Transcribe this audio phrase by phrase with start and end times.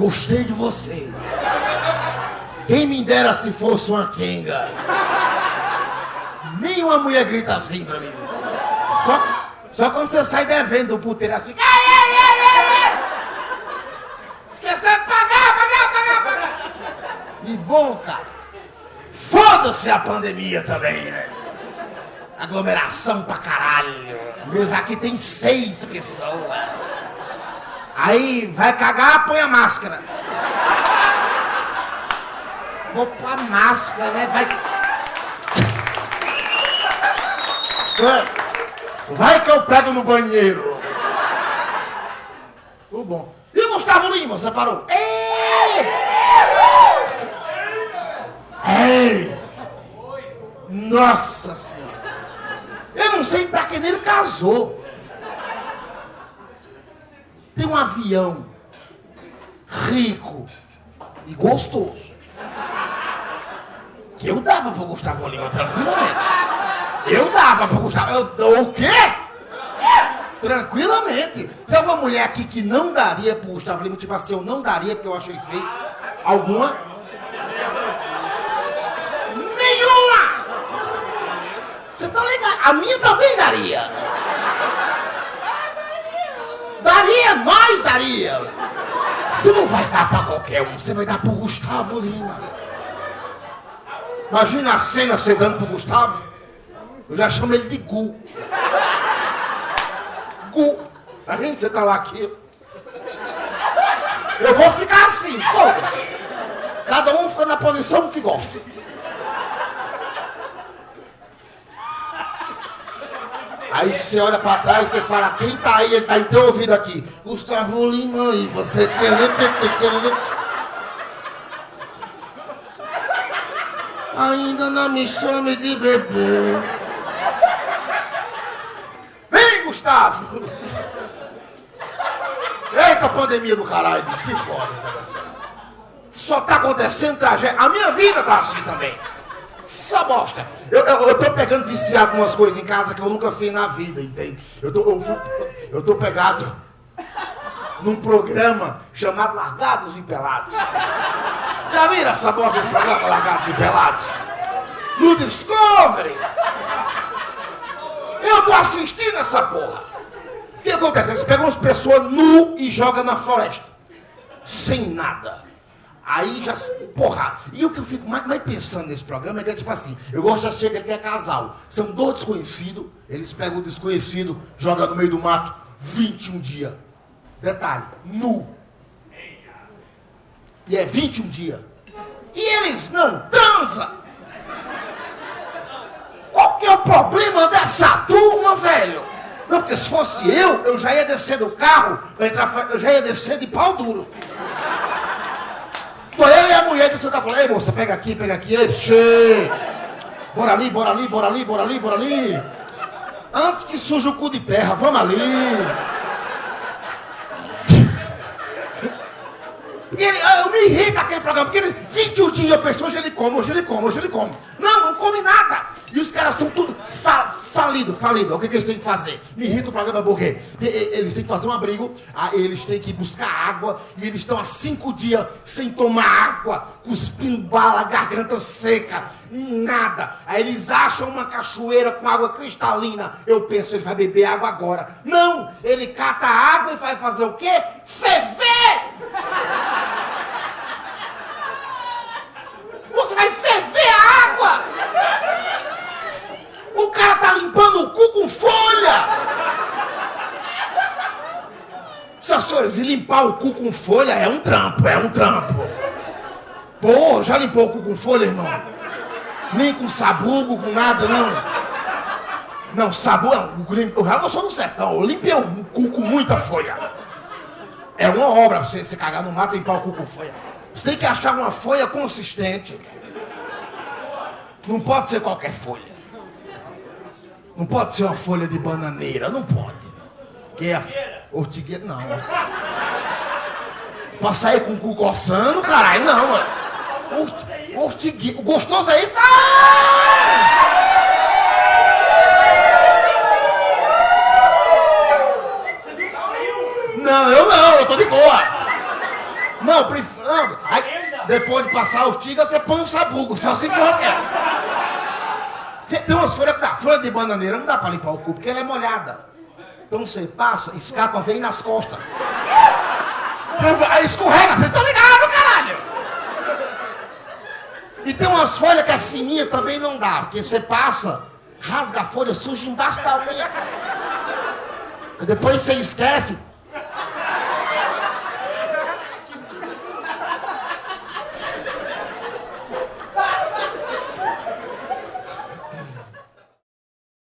[0.00, 1.12] Gostei de você.
[2.66, 4.70] Quem me dera se fosse uma quenga.
[6.58, 8.10] Nenhuma mulher grita assim pra mim.
[9.04, 9.22] Só,
[9.70, 11.54] só quando você sai devendo do puteiro assim.
[11.58, 12.98] Ai, ai, ai, ai.
[14.54, 16.72] Esqueceu de pagar, pagar, pagar, pagar.
[17.44, 18.26] E bom, cara.
[19.12, 21.28] Foda-se a pandemia também, né?
[22.38, 24.18] Aglomeração pra caralho.
[24.46, 26.79] Mas aqui tem seis pessoas.
[28.02, 30.02] Aí vai cagar, põe a máscara.
[32.94, 34.26] Vou pôr a máscara, né?
[34.32, 34.48] Vai.
[39.10, 40.80] Vai que eu pego no banheiro.
[42.88, 43.34] Tudo bom.
[43.52, 44.86] E o Gustavo Lima, você parou?
[44.88, 45.86] Ei!
[48.66, 49.38] Ei!
[50.70, 52.00] Nossa Senhora!
[52.94, 54.79] Eu não sei pra quem ele casou.
[57.70, 58.44] Um avião
[59.88, 60.44] rico
[61.24, 62.10] e gostoso.
[64.16, 65.96] Que eu dava pro Gustavo Lima tranquilamente.
[67.06, 68.32] Eu dava pro Gustavo.
[68.36, 68.90] Eu, o quê?
[70.40, 71.48] Tranquilamente.
[71.68, 74.96] Tem alguma mulher aqui que não daria pro Gustavo Lima, tipo assim, eu não daria
[74.96, 75.70] porque eu acho ele feio?
[76.24, 76.76] Alguma?
[79.36, 80.44] Nenhuma!
[81.88, 82.58] Você tá ligado?
[82.64, 83.36] A minha também.
[83.36, 83.90] Daria,
[89.28, 92.38] Você não vai dar pra qualquer um, você vai dar pro Gustavo Lima.
[94.30, 96.24] Imagina a cena você dando pro Gustavo.
[97.08, 98.14] Eu já chamo ele de Gu.
[100.52, 100.78] Gu.
[101.26, 102.32] A gente, você tá lá aqui.
[104.40, 106.00] Eu vou ficar assim, foda-se.
[106.86, 108.58] Cada um fica na posição que gosta.
[113.72, 115.94] Aí você olha pra trás e você fala, quem tá aí?
[115.94, 117.04] Ele tá em teu ouvido aqui.
[117.24, 118.90] Gustavo Lima e você.
[124.16, 126.58] Ainda não me chame de bebê.
[129.30, 130.42] Vem, Gustavo!
[132.72, 134.68] Eita pandemia do caralho, bicho, que foda.
[136.12, 137.58] Só tá acontecendo tragédia.
[137.58, 138.96] A minha vida tá assim também.
[139.70, 140.44] Só bosta.
[140.68, 143.68] Eu, eu, eu tô pegando viciado umas coisas em casa que eu nunca fiz na
[143.68, 144.42] vida, entende?
[144.60, 145.22] Eu tô, eu,
[145.70, 146.52] eu tô pegado
[147.80, 150.52] num programa chamado Largados e Pelados.
[151.72, 154.14] Já viram essa bosta desse programa, Largados e Pelados?
[154.98, 156.16] No Discovery.
[158.22, 159.84] Eu tô assistindo essa porra.
[160.56, 161.10] O que acontece?
[161.12, 163.70] Eles pegam as pessoas nu e jogam na floresta.
[164.42, 165.44] Sem nada.
[166.12, 166.54] Aí já.
[166.96, 167.38] Porra.
[167.52, 169.96] E o que eu fico mais, mais pensando nesse programa é que é tipo assim:
[170.12, 171.56] eu gosto de assistir que é casal.
[171.68, 176.74] São dois desconhecidos, eles pegam o desconhecido, jogam no meio do mato 21 dias.
[177.40, 178.44] Detalhe: nu.
[180.66, 181.60] E é 21 dias.
[182.34, 183.90] E eles não transam.
[186.32, 189.04] Qual que é o problema dessa turma, velho?
[189.48, 192.00] Não, porque se fosse eu, eu já ia descer do carro,
[192.70, 194.08] eu já ia descer de pau duro.
[196.16, 198.72] Tô eu e a mulher descendo da falando, ei moça, pega aqui, pega aqui, ei,
[198.72, 199.50] xê.
[200.34, 202.40] Bora ali, bora ali, bora ali, bora ali, bora ali.
[203.32, 205.16] Antes que suja o cu de terra, vamos ali.
[209.96, 213.36] Ele, eu me irrita aquele programa, porque ele, 21 dias eu penso, hoje ele come,
[213.36, 214.30] hoje ele come, hoje ele come.
[214.58, 215.66] Não, não come nada.
[215.92, 216.69] E os caras são tudo
[217.60, 218.34] falido, falido.
[218.34, 219.20] O que, que eles têm que fazer?
[219.36, 220.02] Me irrita o programa
[220.60, 224.20] e- eles têm que fazer um abrigo, ah, eles têm que buscar água, e eles
[224.20, 230.16] estão há cinco dias sem tomar água, cuspindo bala, garganta seca, nada.
[230.26, 233.18] Aí eles acham uma cachoeira com água cristalina.
[233.26, 234.88] Eu penso, ele vai beber água agora.
[235.04, 237.62] Não, ele cata a água e vai fazer o quê?
[237.84, 238.40] Ferver!
[242.92, 244.64] Você vai ferver a água!
[246.74, 249.08] O cara tá limpando o cu com folha!
[252.20, 255.54] Senhoras e senhores, e limpar o cu com folha é um trampo, é um trampo.
[256.80, 258.46] Pô, já limpou o cu com folha, irmão?
[259.52, 261.60] Nem com sabugo, com nada, não.
[262.74, 266.76] Não, sabugo, eu já sou do sertão, eu limpei o cu com muita folha.
[267.96, 270.34] É uma obra você se cagar no mato e limpar o cu com folha.
[270.72, 272.80] Você tem que achar uma folha consistente.
[274.66, 275.90] Não pode ser qualquer folha.
[277.56, 279.86] Não pode ser uma folha de bananeira, não pode.
[280.56, 280.80] Que é a
[281.32, 281.98] ortigueira, não.
[284.20, 286.44] Pra sair com o cu coçando, caralho, não, mano.
[287.20, 288.38] Orti- Ortigueira.
[288.38, 289.14] O gostoso é isso?
[289.18, 290.66] Ah!
[296.96, 298.44] Não, eu não, eu tô de boa.
[299.62, 300.26] Não, prefiro.
[300.26, 300.56] Não.
[300.64, 300.82] Aí,
[301.26, 303.94] depois de passar os tigres, você põe o sabugo, só se for.
[305.88, 306.76] Tem umas folhas que dá.
[306.76, 309.29] Folha de bananeira não dá pra limpar o cu, porque ela é molhada.
[309.90, 311.98] Então você passa, escapa, vem nas costas.
[314.04, 315.78] Escorrega, vocês estão ligados, caralho!
[318.04, 321.24] E tem umas folhas que é fininha também não dá, porque você passa,
[321.60, 323.50] rasga a folha, suja embaixo da unha.
[325.22, 326.38] Depois você esquece,